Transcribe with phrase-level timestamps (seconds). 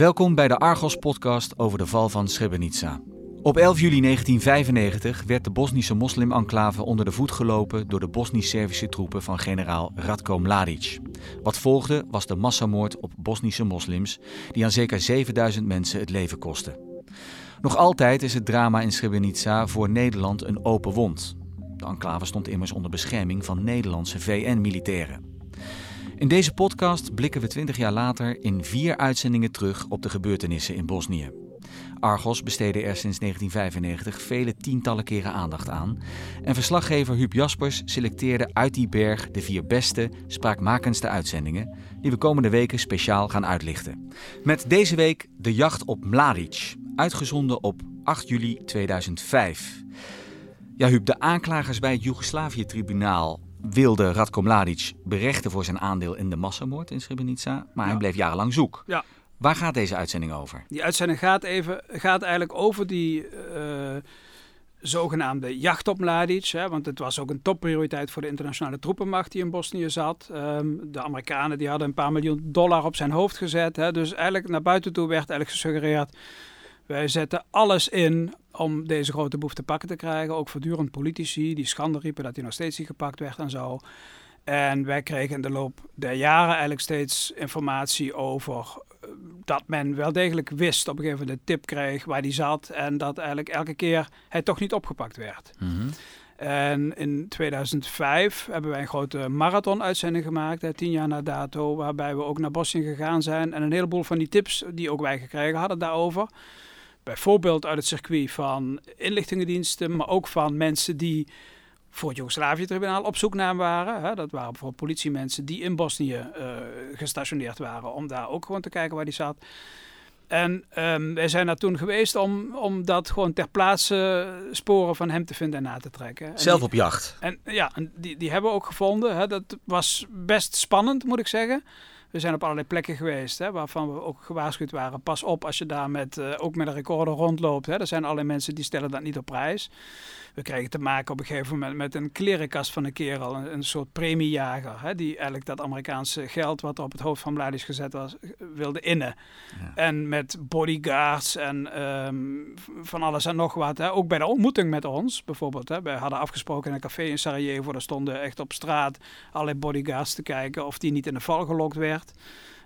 [0.00, 3.00] Welkom bij de Argos-podcast over de val van Srebrenica.
[3.42, 8.88] Op 11 juli 1995 werd de Bosnische moslim-enclave onder de voet gelopen door de Bosnisch-Servische
[8.88, 10.98] troepen van generaal Ratko Mladic.
[11.42, 14.20] Wat volgde was de massamoord op Bosnische moslims,
[14.52, 16.80] die aan zeker 7000 mensen het leven kostte.
[17.60, 21.36] Nog altijd is het drama in Srebrenica voor Nederland een open wond.
[21.76, 25.30] De enclave stond immers onder bescherming van Nederlandse VN-militairen.
[26.20, 30.74] In deze podcast blikken we 20 jaar later in vier uitzendingen terug op de gebeurtenissen
[30.74, 31.30] in Bosnië.
[32.00, 35.98] Argos besteedde er sinds 1995 vele tientallen keren aandacht aan.
[36.42, 41.78] En verslaggever Huub Jaspers selecteerde uit die berg de vier beste, spraakmakendste uitzendingen.
[42.00, 44.08] die we komende weken speciaal gaan uitlichten.
[44.44, 49.82] Met deze week de jacht op Mladic, uitgezonden op 8 juli 2005.
[50.76, 53.40] Ja, Huub, de aanklagers bij het Joegoslavië-tribunaal
[53.70, 58.14] wilde Radko Mladic berechten voor zijn aandeel in de massamoord in Srebrenica, maar hij bleef
[58.14, 58.84] jarenlang zoek.
[58.86, 59.04] Ja.
[59.36, 60.64] Waar gaat deze uitzending over?
[60.68, 63.96] Die uitzending gaat, even, gaat eigenlijk over die uh,
[64.80, 66.46] zogenaamde jacht op Mladic.
[66.46, 70.30] Hè, want het was ook een topprioriteit voor de internationale troepenmacht die in Bosnië zat.
[70.32, 73.76] Um, de Amerikanen die hadden een paar miljoen dollar op zijn hoofd gezet.
[73.76, 76.16] Hè, dus eigenlijk naar buiten toe werd eigenlijk gesuggereerd...
[76.90, 80.34] wij zetten alles in om deze grote boef te pakken te krijgen.
[80.34, 83.78] Ook voortdurend politici die schande riepen dat hij nog steeds niet gepakt werd en zo.
[84.44, 88.66] En wij kregen in de loop der jaren eigenlijk steeds informatie over
[89.00, 89.08] eh,
[89.44, 92.68] dat men wel degelijk wist, op een gegeven moment de tip kreeg waar hij zat.
[92.68, 95.50] En dat eigenlijk elke keer hij toch niet opgepakt werd.
[95.58, 95.88] Mhm.
[96.36, 102.16] En in 2005 hebben wij een grote marathon-uitzending gemaakt, hè, tien jaar na dato, waarbij
[102.16, 103.52] we ook naar Bosnië gegaan zijn.
[103.52, 106.28] En een heleboel van die tips die ook wij gekregen hadden daarover.
[107.10, 111.26] Bijvoorbeeld uit het circuit van inlichtingendiensten, maar ook van mensen die
[111.90, 114.02] voor het Joegoslavië-tribunaal op zoek naar waren.
[114.02, 114.14] Hè.
[114.14, 116.56] Dat waren bijvoorbeeld politiemensen die in Bosnië uh,
[116.94, 119.36] gestationeerd waren, om daar ook gewoon te kijken waar die zat.
[120.26, 125.10] En um, wij zijn daar toen geweest om, om dat gewoon ter plaatse sporen van
[125.10, 126.38] hem te vinden en na te trekken.
[126.38, 127.16] Zelf die, op jacht?
[127.20, 129.16] En ja, en die, die hebben we ook gevonden.
[129.16, 129.26] Hè.
[129.26, 131.64] Dat was best spannend, moet ik zeggen.
[132.10, 135.00] We zijn op allerlei plekken geweest hè, waarvan we ook gewaarschuwd waren.
[135.00, 137.66] Pas op als je daar met, uh, ook met een recorder rondloopt.
[137.66, 137.76] Hè.
[137.76, 139.70] Er zijn allerlei mensen die stellen dat niet op prijs.
[140.34, 143.34] We kregen te maken op een gegeven moment met een klerenkast van een kerel.
[143.34, 144.80] Een, een soort premiejager.
[144.80, 148.16] Hè, die eigenlijk dat Amerikaanse geld wat er op het hoofd van Mladic gezet was,
[148.54, 149.14] wilde innen.
[149.60, 149.72] Ja.
[149.74, 153.78] En met bodyguards en um, van alles en nog wat.
[153.78, 153.92] Hè.
[153.92, 155.68] Ook bij de ontmoeting met ons bijvoorbeeld.
[155.68, 155.82] Hè.
[155.82, 157.72] We hadden afgesproken in een café in Sarajevo.
[157.72, 158.98] Daar stonden echt op straat
[159.32, 162.12] allerlei bodyguards te kijken of die niet in de val gelokt werd.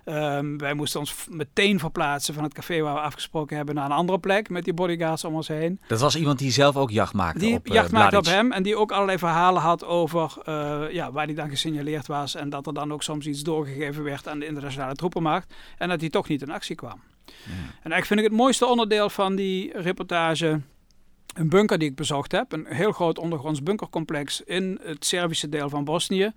[0.07, 3.91] Um, wij moesten ons meteen verplaatsen van het café waar we afgesproken hebben naar een
[3.91, 5.79] andere plek met die bodyguards om ons heen.
[5.87, 8.25] Dat was iemand die zelf ook jacht maakte die op Die jacht uh, maakte op
[8.25, 12.35] hem en die ook allerlei verhalen had over uh, ja, waar hij dan gesignaleerd was
[12.35, 16.01] en dat er dan ook soms iets doorgegeven werd aan de internationale troepenmacht en dat
[16.01, 17.01] hij toch niet in actie kwam.
[17.25, 17.33] Ja.
[17.43, 20.61] En eigenlijk vind ik het mooiste onderdeel van die reportage
[21.33, 22.51] een bunker die ik bezocht heb.
[22.51, 26.31] Een heel groot ondergronds bunkercomplex in het Servische deel van Bosnië.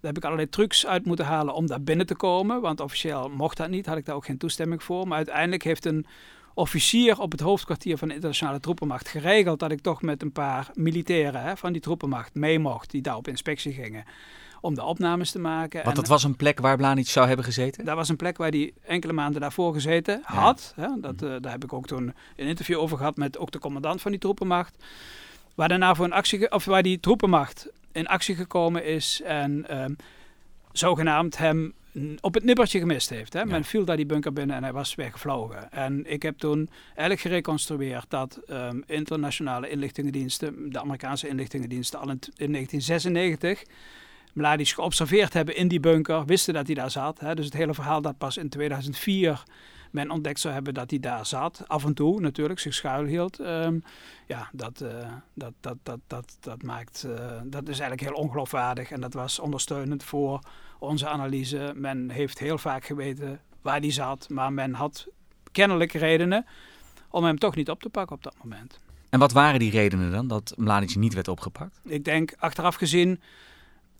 [0.00, 2.60] Daar heb ik allerlei trucs uit moeten halen om daar binnen te komen.
[2.60, 5.08] Want officieel mocht dat niet, had ik daar ook geen toestemming voor.
[5.08, 6.06] Maar uiteindelijk heeft een
[6.54, 10.70] officier op het hoofdkwartier van de internationale troepenmacht geregeld dat ik toch met een paar
[10.74, 14.04] militairen hè, van die troepenmacht mee mocht, die daar op inspectie gingen,
[14.60, 15.84] om de opnames te maken.
[15.84, 17.84] Want dat was een plek waar Blanic zou hebben gezeten?
[17.84, 20.72] Dat was een plek waar hij enkele maanden daarvoor gezeten had.
[20.76, 23.58] Hè, dat, uh, daar heb ik ook toen een interview over gehad met ook de
[23.58, 24.84] commandant van die troepenmacht.
[25.54, 29.96] Waar daarna voor een actie, of waar die troepenmacht in actie gekomen is en um,
[30.72, 31.74] zogenaamd hem
[32.20, 33.32] op het nippertje gemist heeft.
[33.32, 33.38] Hè?
[33.38, 33.44] Ja.
[33.44, 35.72] Men viel daar die bunker binnen en hij was weggevlogen.
[35.72, 42.18] En ik heb toen eigenlijk gereconstrueerd dat um, internationale inlichtingendiensten, de Amerikaanse inlichtingendiensten, al in,
[42.36, 43.62] in 1996
[44.32, 47.20] Mladic geobserveerd hebben in die bunker, wisten dat hij daar zat.
[47.20, 47.34] Hè?
[47.34, 49.42] Dus het hele verhaal dat pas in 2004
[49.90, 51.64] men ontdekt zou hebben dat hij daar zat.
[51.66, 53.38] Af en toe natuurlijk, zich schuilhield.
[53.40, 53.82] Um,
[54.26, 54.88] ja, dat, uh,
[55.34, 57.14] dat, dat, dat, dat, dat maakt, uh,
[57.44, 58.90] dat is eigenlijk heel ongeloofwaardig.
[58.90, 60.40] En dat was ondersteunend voor
[60.78, 61.72] onze analyse.
[61.74, 65.06] Men heeft heel vaak geweten waar hij zat, maar men had
[65.52, 66.46] kennelijk redenen
[67.10, 68.78] om hem toch niet op te pakken op dat moment.
[69.08, 71.80] En wat waren die redenen dan, dat Mladic niet werd opgepakt?
[71.84, 73.20] Ik denk, achteraf gezien,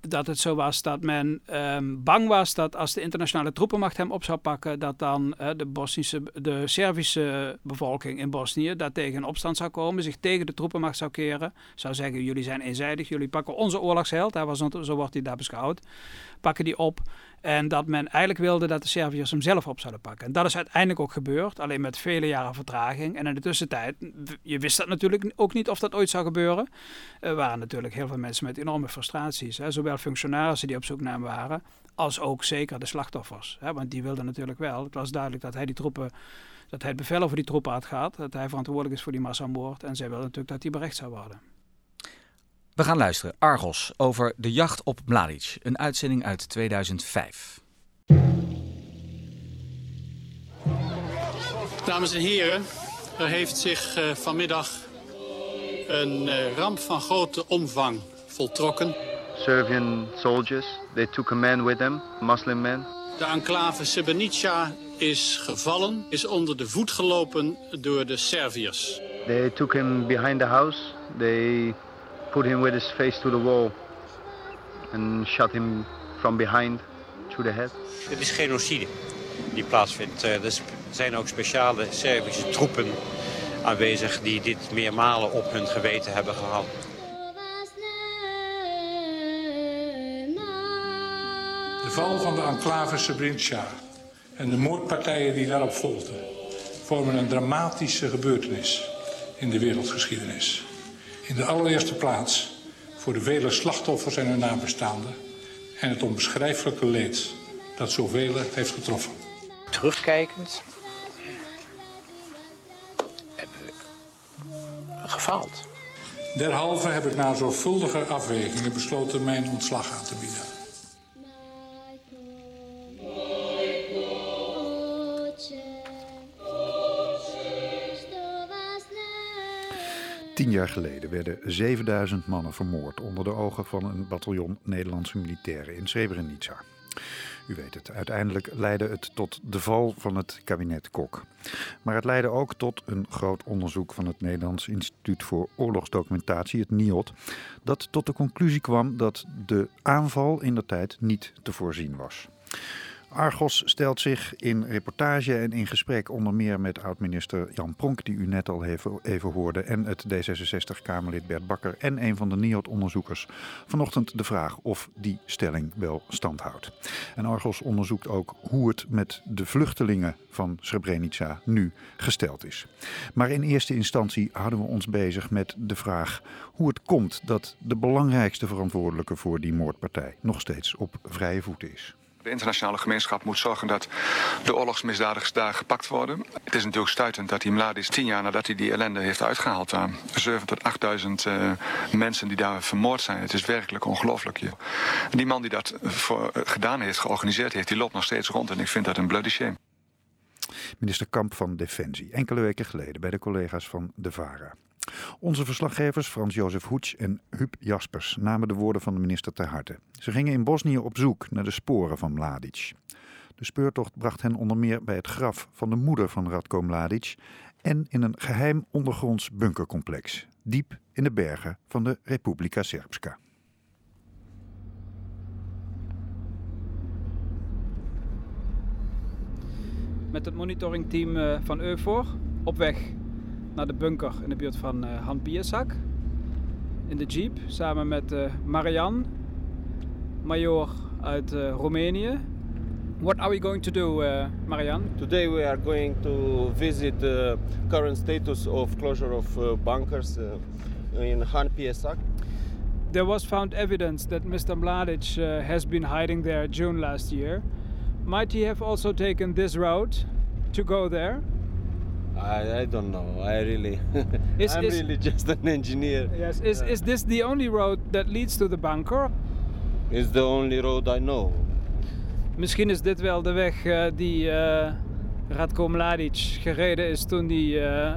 [0.09, 4.13] dat het zo was dat men um, bang was dat als de internationale troepenmacht hem
[4.13, 9.25] op zou pakken, dat dan uh, de, Bosnische, de Servische bevolking in Bosnië daar tegen
[9.25, 13.29] opstand zou komen, zich tegen de troepenmacht zou keren, zou zeggen: jullie zijn eenzijdig, jullie
[13.29, 15.81] pakken onze oorlogsheld, hij was, zo wordt hij daar beschouwd.
[16.41, 17.01] Pakken die op.
[17.41, 20.27] En dat men eigenlijk wilde dat de Serviërs hem zelf op zouden pakken.
[20.27, 23.17] En dat is uiteindelijk ook gebeurd, alleen met vele jaren vertraging.
[23.17, 23.97] En in de tussentijd,
[24.43, 26.69] je wist dat natuurlijk ook niet of dat ooit zou gebeuren.
[27.21, 29.59] Er waren natuurlijk heel veel mensen met enorme frustraties.
[29.59, 29.71] Hè.
[29.71, 31.63] Zowel functionarissen die op zoek naar hem waren,
[31.95, 33.57] als ook zeker de slachtoffers.
[33.61, 33.73] Hè.
[33.73, 34.85] Want die wilden natuurlijk wel.
[34.85, 36.11] Het was duidelijk dat hij die troepen
[36.69, 39.21] dat hij het bevel over die troepen had gehad, dat hij verantwoordelijk is voor die
[39.21, 41.41] massamoord en zij wilden natuurlijk dat hij berecht zou worden.
[42.75, 43.35] We gaan luisteren.
[43.39, 45.57] Argos over de jacht op Mladic.
[45.63, 47.61] Een uitzending uit 2005.
[51.85, 52.65] Dames en heren,
[53.19, 54.71] er heeft zich uh, vanmiddag
[55.89, 58.95] een uh, ramp van grote omvang voltrokken.
[59.37, 62.87] Serbian soldiers, they took a man with them, Muslim man.
[63.19, 69.01] De enclave Srebrenica is gevallen, is onder de voet gelopen door de Serviërs.
[69.27, 70.79] They took him behind the house.
[71.19, 71.75] They
[72.31, 73.73] put him with his face to the wall
[74.93, 75.85] and shot him
[76.21, 76.81] from behind
[77.29, 77.71] through the head.
[78.09, 78.87] Het is genocide
[79.55, 80.23] die plaatsvindt.
[80.23, 80.53] Eh, er
[80.91, 82.87] zijn ook speciale Servische troepen
[83.65, 86.65] aanwezig die dit meermalen op hun geweten hebben gehad.
[91.83, 93.67] De val van de enclave Srebrenica
[94.37, 96.21] en de moordpartijen die daarop volgden...
[96.85, 98.91] vormen een dramatische gebeurtenis
[99.37, 100.65] in de wereldgeschiedenis.
[101.31, 102.51] In de allereerste plaats
[102.97, 105.15] voor de vele slachtoffers en hun nabestaanden...
[105.81, 107.33] en het onbeschrijfelijke leed
[107.77, 109.13] dat zoveel heeft getroffen.
[109.71, 110.63] Terugkijkend
[113.35, 113.73] hebben we
[115.09, 115.69] gefaald.
[116.37, 120.60] Derhalve heb ik na zorgvuldige afwegingen besloten mijn ontslag aan te bieden.
[130.51, 135.77] Tien jaar geleden werden 7000 mannen vermoord onder de ogen van een bataljon Nederlandse militairen
[135.77, 136.57] in Srebrenica.
[137.49, 141.23] U weet het, uiteindelijk leidde het tot de val van het kabinet Kok.
[141.83, 146.71] Maar het leidde ook tot een groot onderzoek van het Nederlands Instituut voor Oorlogsdocumentatie, het
[146.71, 147.13] NIOD,
[147.63, 152.29] dat tot de conclusie kwam dat de aanval in de tijd niet te voorzien was.
[153.13, 158.15] Argos stelt zich in reportage en in gesprek onder meer met oud-minister Jan Pronk, die
[158.15, 158.65] u net al
[159.03, 163.29] even hoorde, en het D66-Kamerlid Bert Bakker en een van de NIOD-onderzoekers
[163.67, 166.73] vanochtend de vraag of die stelling wel stand houdt.
[167.17, 172.67] En Argos onderzoekt ook hoe het met de vluchtelingen van Srebrenica nu gesteld is.
[173.15, 176.23] Maar in eerste instantie houden we ons bezig met de vraag
[176.53, 181.73] hoe het komt dat de belangrijkste verantwoordelijke voor die moordpartij nog steeds op vrije voeten
[181.73, 181.95] is.
[182.23, 183.89] De internationale gemeenschap moet zorgen dat
[184.45, 186.27] de oorlogsmisdadigers daar gepakt worden.
[186.45, 189.71] Het is natuurlijk stuitend dat die Mladic tien jaar nadat hij die ellende heeft uitgehaald...
[189.71, 191.53] daar 7 tot 8000 uh,
[191.93, 193.21] mensen die daar vermoord zijn.
[193.21, 194.41] Het is werkelijk ongelooflijk.
[195.11, 197.69] Die man die dat voor, uh, gedaan heeft, georganiseerd heeft...
[197.69, 199.57] die loopt nog steeds rond en ik vind dat een bloody shame.
[200.79, 204.55] Minister Kamp van Defensie, enkele weken geleden bij de collega's van de VARA.
[205.19, 209.79] Onze verslaggevers Frans-Jozef Hoets en Huub Jaspers namen de woorden van de minister ter harte.
[209.93, 212.73] Ze gingen in Bosnië op zoek naar de sporen van Mladic.
[213.35, 217.15] De speurtocht bracht hen onder meer bij het graf van de moeder van Radko Mladic
[217.61, 223.19] en in een geheim ondergronds bunkercomplex, diep in de bergen van de Republika Srpska.
[230.11, 232.07] Met het monitoringteam eh, van EUFOR
[232.45, 232.93] op weg
[233.55, 235.77] naar de bunker in de buurt van uh, Han Piersak.
[236.89, 239.05] In de jeep samen met uh, Marian,
[240.23, 240.69] major
[241.01, 242.19] uit uh, Roemenië.
[242.99, 244.83] What are we going to do, uh, Marian?
[244.99, 250.19] Today we are going to visit the current status of closure of bunkers
[250.93, 251.97] in Han Piesak.
[252.91, 254.55] There was found evidence that Mr.
[254.55, 257.43] Mladic has been hiding there June last year.
[258.05, 260.05] Might he have also taken this route
[260.53, 261.23] to go there?
[262.23, 263.21] I, I don't know.
[263.23, 263.79] I really,
[264.39, 266.09] Is- I'm is- really just an engineer.
[266.19, 266.41] Yes.
[266.41, 269.11] Is, is this the only road that leads to the bunker?
[269.91, 271.33] It's the only road I know.
[272.37, 274.73] Misschien is dit wel de weg eh, die eh,
[275.29, 277.95] Radko Mladic gereden is toen hij eh,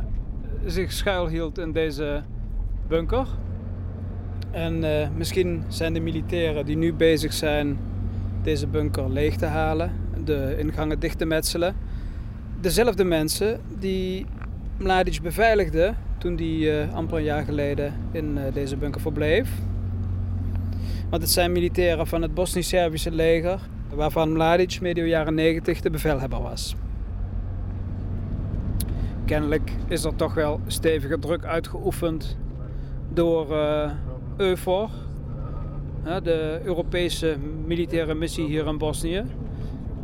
[0.65, 2.23] zich schuilhield in deze
[2.87, 3.27] bunker.
[4.51, 4.83] En
[5.17, 7.77] misschien zijn de militairen die nu bezig zijn
[8.43, 9.91] deze bunker leeg te halen,
[10.25, 11.75] de ingangen dicht te metselen,
[12.63, 14.25] dezelfde mensen die
[14.77, 19.49] Mladic beveiligden toen hij eh, amper een jaar geleden in eh, deze bunker verbleef.
[21.09, 23.59] Want het zijn militairen van het Bosnisch-Servische leger,
[23.93, 26.75] waarvan Mladic medio jaren 90 de bevelhebber was.
[29.25, 32.37] Kennelijk is er toch wel stevige druk uitgeoefend
[33.13, 33.91] door eh
[34.37, 34.89] EUFOR
[36.23, 39.23] de Europese militaire missie hier in Bosnië.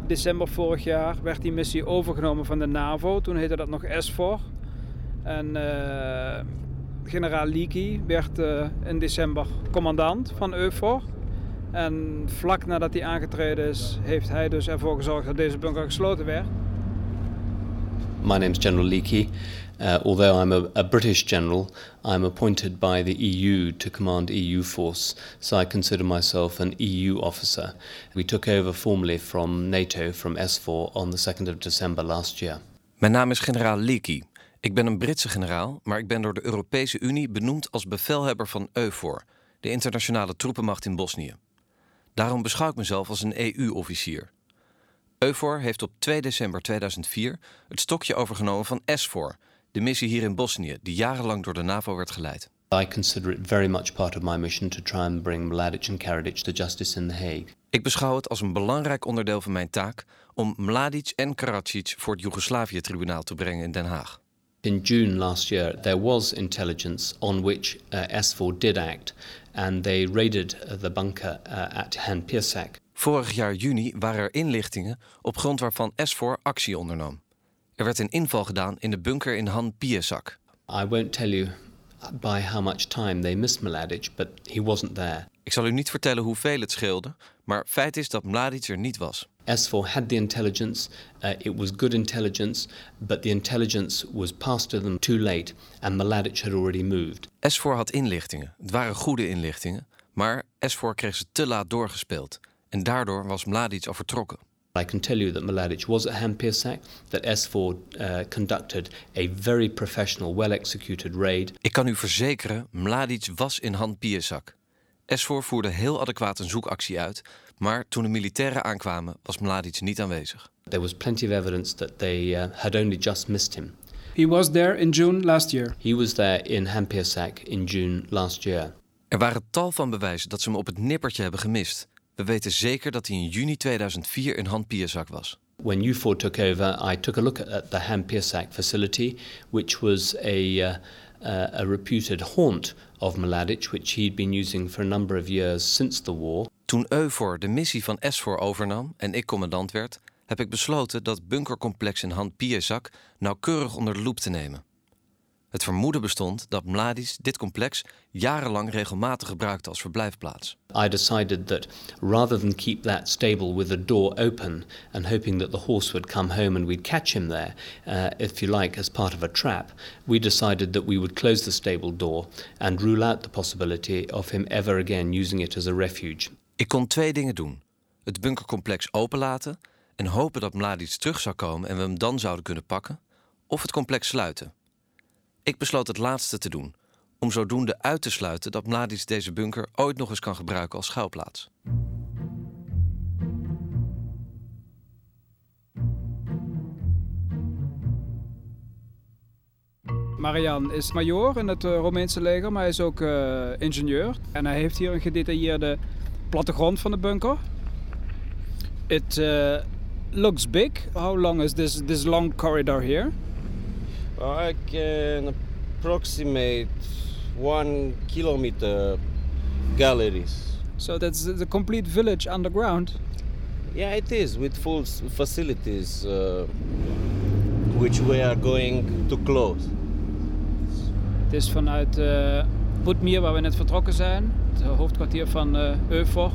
[0.10, 3.20] December vorig jaar werd die missie overgenomen van de NAVO.
[3.20, 4.40] Toen heette dat nog SFOR.
[5.24, 6.40] En uh,
[7.04, 11.02] generaal Liki werd uh, in december commandant van EUFOR.
[11.72, 16.26] En vlak nadat hij aangetreden is, heeft hij dus ervoor gezorgd dat deze bunker gesloten
[16.26, 16.46] werd.
[18.22, 19.30] My name is General Leakey.
[19.80, 21.72] Uh, although I'm a, British general,
[22.04, 27.20] I'm appointed by the EU to command EU force, so I consider myself an EU
[27.20, 27.74] officer.
[28.14, 32.60] We took over formally from NATO, from S4, on the 2nd of December last year.
[32.98, 34.24] Mijn naam is generaal Leakey.
[34.60, 38.48] Ik ben een Britse generaal, maar ik ben door de Europese Unie benoemd als bevelhebber
[38.48, 39.24] van EUFOR,
[39.60, 41.36] de internationale troepenmacht in Bosnië.
[42.14, 44.32] Daarom beschouw ik mezelf als een EU-officier.
[45.18, 49.38] EUFOR heeft op 2 december 2004 het stokje overgenomen van SFOR,
[49.72, 52.50] de missie hier in Bosnië, die jarenlang door de NAVO werd geleid.
[52.74, 56.00] I consider it very much part of my mission to try and bring Mladic and
[56.04, 57.46] Karadzic to justice in The Hague.
[57.70, 62.14] Ik beschouw het als een belangrijk onderdeel van mijn taak om Mladic en Karadzic voor
[62.14, 64.22] het Joegoslavië-tribunaal te brengen in Den Haag.
[64.62, 69.14] In June last year, there was intelligence on which uh, S4 did act,
[69.54, 72.80] and they raided uh, the bunker uh, at Han Pirsak.
[72.94, 77.22] Vorig jaar juni waren er inlichtingen op grond waarvan S4 actie ondernam.
[77.80, 80.40] Er werd een inval gedaan in de bunker in Han Piesak.
[80.70, 81.50] I won't tell you
[82.12, 85.28] by how much time they missed Mladic, but he wasn't there.
[85.44, 88.98] Ik zal u niet vertellen hoeveel het scheelde, maar feit is dat Mladic er niet
[88.98, 89.28] was.
[89.44, 90.90] S4 had the intelligence,
[91.24, 92.68] uh, it was good intelligence,
[92.98, 97.28] but the intelligence was passed to them too late and Mladic had already moved.
[97.28, 102.84] S4 had inlichtingen, het waren goede inlichtingen, maar S4 kreeg ze te laat doorgespeeld en
[102.84, 104.49] daardoor was Mladic al vertrokken.
[104.76, 109.70] I can tell you that Mladic was at Hampirsak, that S4 uh, conducted a very
[109.70, 111.52] professional, well executed raid.
[111.62, 114.56] Ik kan u verzekeren, Mladic was in Han Piersak.
[115.16, 117.22] S4 voerde heel adequaat een zoekactie uit,
[117.58, 120.50] maar toen de militairen aankwamen was Mladic niet aanwezig.
[120.70, 123.76] There was plenty of evidence that they uh, had only just missed him.
[124.14, 125.76] He was there in June last year.
[125.82, 128.74] He was there in Hampirsak in June last year.
[129.08, 131.88] Er waren tal van bewijzen dat ze hem op het nippertje hebben gemist.
[132.20, 135.38] We weten zeker dat hij in juni 2004 in Han Piersak was.
[135.56, 138.06] When U4 took over, I took a look at the Han
[138.50, 139.18] facility,
[139.50, 140.76] which was a, uh,
[141.22, 145.76] uh, a reputed haunt of Mladic, which he'd been using for a number of years
[145.76, 146.48] since the war.
[146.66, 151.28] Toen EUFOR de missie van SFOR overnam en ik commandant werd, heb ik besloten dat
[151.28, 154.64] bunkercomplex in Han Piersak nauwkeurig onder de loep te nemen.
[155.50, 160.58] Het vermoeden bestond dat Mladic dit complex jarenlang regelmatig gebruikte als verblijfplaats.
[160.76, 161.68] I decided that
[162.02, 166.12] rather than keep that stable with the door open and hoping that the horse would
[166.12, 167.54] come home and we'd catch him there,
[167.88, 169.72] uh, if you like, as part of a trap,
[170.06, 172.28] we decided that we would close the stable door
[172.58, 176.30] and rule out the possibility of him ever again using it as a refuge.
[176.56, 177.62] Ik kon twee dingen doen:
[178.04, 179.60] het bunkercomplex openlaten
[179.96, 183.00] en hopen dat Mladic terug zou komen en we hem dan zouden kunnen pakken,
[183.48, 184.54] of het complex sluiten.
[185.44, 186.74] Ik besloot het laatste te doen,
[187.20, 190.88] om zodoende uit te sluiten dat Mladic deze bunker ooit nog eens kan gebruiken als
[190.88, 191.50] schuilplaats.
[200.18, 204.16] Marian is major in het uh, Romeinse leger, maar hij is ook uh, ingenieur.
[204.32, 205.78] En hij heeft hier een gedetailleerde
[206.30, 207.38] plattegrond van de bunker.
[208.88, 209.56] It uh,
[210.10, 210.72] looks big.
[210.94, 213.12] How long is this, this long corridor here?
[214.22, 215.34] I can
[215.80, 216.68] approximate
[217.38, 218.98] one kilometer
[219.78, 220.58] galleries.
[220.78, 222.94] So that's the complete village underground?
[223.76, 224.84] Yeah, it is with full
[225.16, 226.46] facilities uh,
[227.78, 229.68] which we are going to close.
[231.26, 232.44] Het is vanuit uh,
[232.84, 236.32] Boetmier, waar we net vertrokken zijn, het hoofdkwartier van uh, Eufor,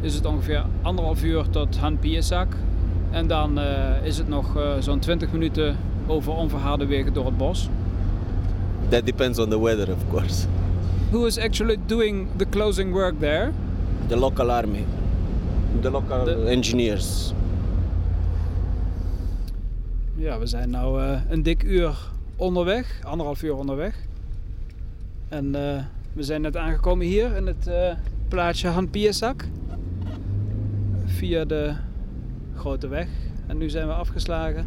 [0.00, 2.52] is het ongeveer anderhalf uur tot Han Piesak.
[3.10, 5.76] En dan uh, is het nog zo'n 20 minuten
[6.06, 7.68] over onverharde wegen door het bos.
[8.88, 10.46] That depends on the weather, of course.
[11.10, 13.52] Who is actually doing the closing work there?
[14.06, 14.84] The local army,
[15.80, 16.44] the local the...
[16.46, 17.32] engineers.
[20.14, 21.98] Ja, we zijn nu uh, een dik uur
[22.36, 23.94] onderweg, anderhalf uur onderweg.
[25.28, 27.92] En uh, we zijn net aangekomen hier in het uh,
[28.28, 28.88] plaatsje Han.
[31.04, 31.74] Via de
[32.56, 33.08] grote weg.
[33.46, 34.66] En nu zijn we afgeslagen.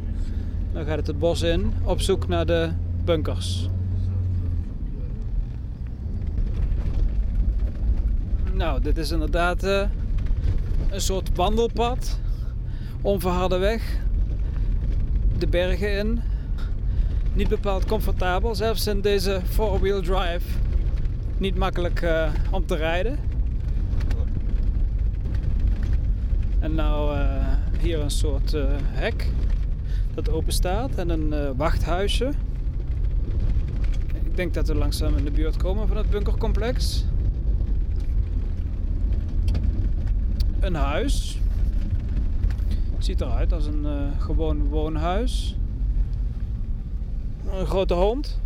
[0.74, 2.72] Dan gaat het het bos in op zoek naar de
[3.04, 3.70] bunkers.
[8.54, 9.84] Nou, dit is inderdaad uh,
[10.90, 12.20] een soort wandelpad.
[13.02, 13.98] Onverharde weg.
[15.38, 16.22] De bergen in.
[17.34, 20.58] Niet bepaald comfortabel, zelfs in deze four-wheel drive.
[21.38, 23.20] Niet makkelijk uh, om te rijden.
[26.60, 27.48] En nou uh,
[27.80, 29.32] hier een soort hek
[30.14, 32.32] dat open staat en een uh, wachthuisje.
[34.24, 37.06] Ik denk dat we langzaam in de buurt komen van het bunkercomplex.
[40.60, 41.38] Een huis.
[42.98, 45.56] Ziet eruit als een gewoon woonhuis.
[47.52, 48.40] Een grote hond.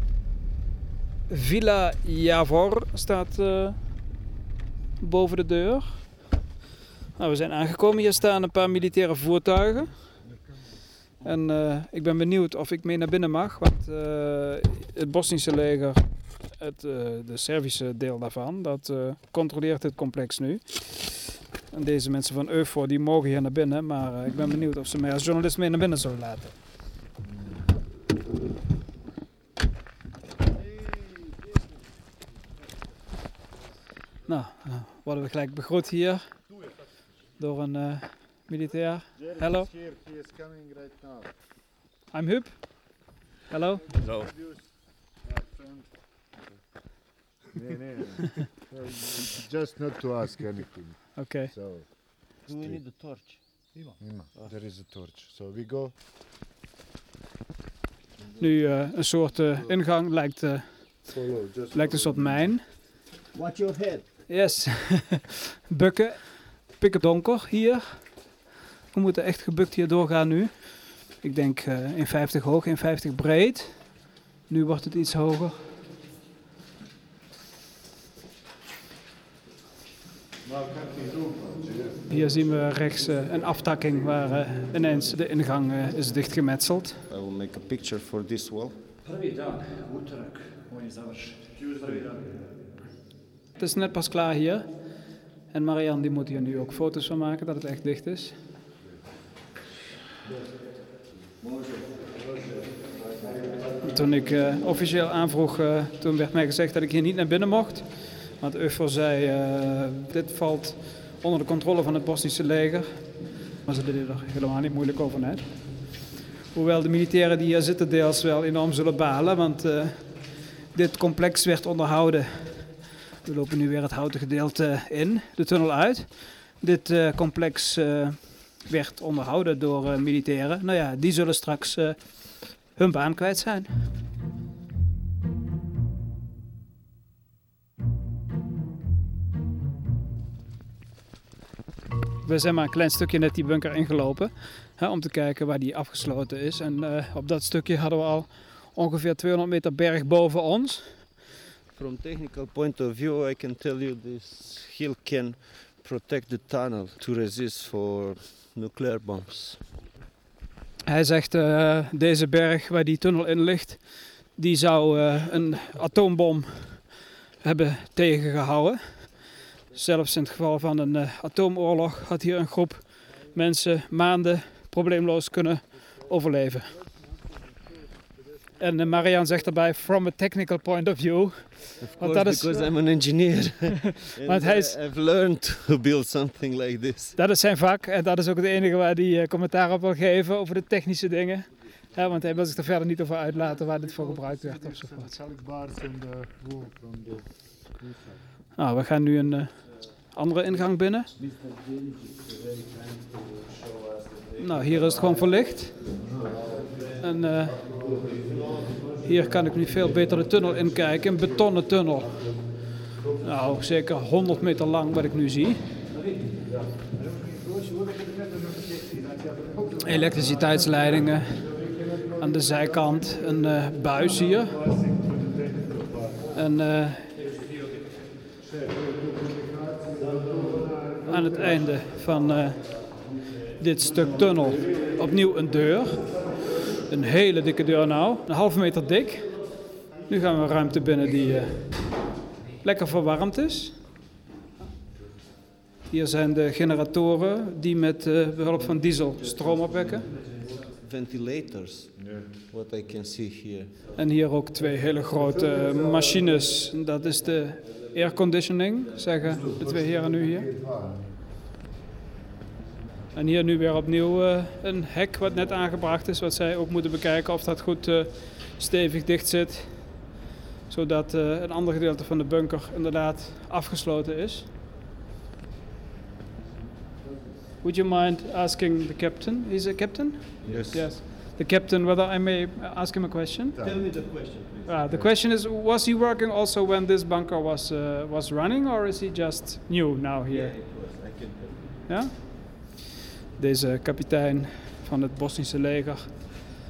[1.31, 3.41] Villa Javor staat
[5.01, 5.83] boven de deur.
[7.17, 7.97] Nou, we zijn aangekomen.
[8.00, 9.88] Hier staan een paar militaire voertuigen.
[11.24, 13.59] En uh, ik ben benieuwd of ik mee naar binnen mag.
[13.59, 15.93] Want uh, het Bosnische leger,
[16.57, 16.91] het, uh,
[17.25, 18.93] de Servische deel daarvan, dat
[19.31, 20.59] controleert het complex nu.
[21.71, 23.86] En deze mensen van EUFOR die mogen hier naar binnen.
[23.86, 26.50] Maar ik ben benieuwd of ze mij als journalist mee naar binnen zullen laten.
[34.25, 34.43] Nou,
[35.03, 36.27] worden we gelijk begroet hier
[37.38, 38.00] door een
[38.49, 39.01] militair.
[39.39, 39.67] Hello.
[42.13, 42.45] I'm Huub.
[43.49, 43.79] Hello.
[44.05, 44.23] Zo.
[47.51, 47.95] Nee, nee.
[49.49, 50.85] Just not to ask anything.
[51.17, 51.49] Okay.
[51.53, 51.81] So.
[52.47, 53.37] Do we need the torch?
[53.75, 54.23] Ima.
[54.49, 55.25] There is a torch.
[55.33, 55.91] So we go.
[58.39, 60.61] Nu uh, een soort uh, ingang lijkt, uh,
[61.73, 62.61] lijkt een soort mijn.
[63.31, 63.99] Watch your head.
[64.25, 64.67] Yes.
[65.67, 66.13] Bukken.
[66.79, 67.83] Pikken donker hier.
[68.97, 70.47] We moeten echt gebukt hier doorgaan nu.
[71.21, 72.73] Ik denk uh, 1,50 hoog, 1,50
[73.15, 73.69] breed.
[74.47, 75.51] Nu wordt het iets hoger.
[82.09, 86.95] Hier zien we rechts uh, een aftakking waar uh, ineens de ingang uh, is dichtgemetseld.
[87.11, 88.71] I will make a picture for this wall.
[93.53, 94.65] Het is net pas klaar hier.
[95.51, 98.33] En Marianne die moet hier nu ook foto's van maken dat het echt dicht is.
[103.93, 107.27] Toen ik uh, officieel aanvroeg, uh, toen werd mij gezegd dat ik hier niet naar
[107.27, 107.84] binnen mocht.
[108.39, 110.75] Want UFO zei, uh, dit valt
[111.22, 112.86] onder de controle van het Bosnische leger.
[113.65, 115.39] Maar ze deden er helemaal niet moeilijk over net.
[116.53, 119.65] Hoewel de militairen die hier zitten deels wel enorm zullen balen, want
[120.73, 122.25] dit complex werd onderhouden
[123.23, 126.06] we lopen nu weer het houten gedeelte in, de tunnel uit.
[126.60, 127.80] Dit complex
[128.69, 130.65] werd onderhouden door uh, militairen.
[130.65, 131.75] Nou ja, die zullen straks
[132.73, 133.65] hun baan kwijt zijn.
[142.27, 144.32] We zijn maar een klein stukje net die bunker ingelopen
[144.75, 146.60] hè, om te kijken waar die afgesloten is.
[146.60, 148.27] En op dat stukje hadden we al
[148.73, 150.84] ongeveer 200 meter berg boven ons.
[151.77, 155.36] From technical point of view, I can tell you this hill can
[155.82, 158.15] protect the tunnel to resist for
[158.58, 159.58] nuclear bombs.
[160.84, 163.78] Hij zegt uh, deze berg waar die tunnel in ligt,
[164.36, 166.46] die zou uh, een atoombom
[167.39, 168.80] hebben tegengehouden.
[169.72, 172.78] Zelfs in het geval van een uh, atoomoorlog had hier een groep
[173.34, 175.62] mensen maanden probleemloos kunnen
[176.08, 176.63] overleven.
[178.58, 181.24] En uh, Marian zegt daarbij, from a technical point of view.
[181.82, 183.54] Of course, dat is, because I'm an engineer.
[184.28, 187.12] Want hij is, I've learned to build something like this.
[187.15, 189.82] Dat is zijn vak en dat is ook het enige waar hij uh, commentaar op
[189.82, 191.46] wil geven over de technische dingen.
[191.96, 194.65] Ja, want hij wil zich er verder niet over uitlaten waar dit voor gebruikt werd
[194.65, 195.20] ofzovoort.
[198.56, 199.48] Nou, we gaan nu een uh,
[200.13, 201.06] andere ingang binnen.
[204.45, 205.71] Nou, hier is het gewoon verlicht.
[207.02, 207.47] En uh,
[209.06, 211.12] hier kan ik nu veel beter de tunnel inkijken.
[211.12, 212.04] Een betonnen tunnel.
[213.26, 215.56] Nou, zeker 100 meter lang wat ik nu zie.
[219.86, 221.21] Elektriciteitsleidingen.
[222.19, 224.47] Aan de zijkant een uh, buis hier.
[226.36, 226.86] En uh,
[231.12, 232.32] aan het einde van
[233.62, 234.54] dit stuk tunnel
[235.00, 235.88] opnieuw een deur.
[236.91, 239.24] Een hele dikke deur nou, een halve meter dik.
[240.08, 241.41] Nu gaan we een ruimte binnen die uh,
[242.62, 243.74] lekker verwarmd is.
[245.89, 250.04] Hier zijn de generatoren die met uh, behulp van diesel stroom opwekken.
[250.88, 251.89] Ventilators,
[252.52, 253.65] what I can see here.
[253.96, 256.74] En hier ook twee hele grote machines.
[256.86, 257.46] Dat is de
[257.96, 260.43] airconditioning, zeggen de twee heren nu hier.
[263.17, 266.69] En hier nu weer opnieuw uh, een hek wat net aangebracht is, wat zij ook
[266.69, 268.03] moeten bekijken of dat goed uh,
[268.58, 269.67] stevig dicht zit.
[270.67, 274.45] Zodat uh, een ander gedeelte van de bunker inderdaad afgesloten is.
[277.62, 279.45] Would you mind asking the captain?
[279.49, 280.13] He's a captain?
[280.45, 280.73] Yes.
[280.73, 281.01] Yes.
[281.38, 283.53] The captain, whether I may ask him a question?
[283.56, 284.84] Tell me the question, please.
[284.84, 288.67] Uh, the question is, was he working also when this bunker was uh, was running,
[288.67, 290.51] or is he just new now here?
[291.06, 291.30] I can
[291.88, 292.03] tell you.
[292.03, 292.10] Ja?
[293.39, 294.45] Deze kapitein
[294.84, 296.00] van het Bosnische leger.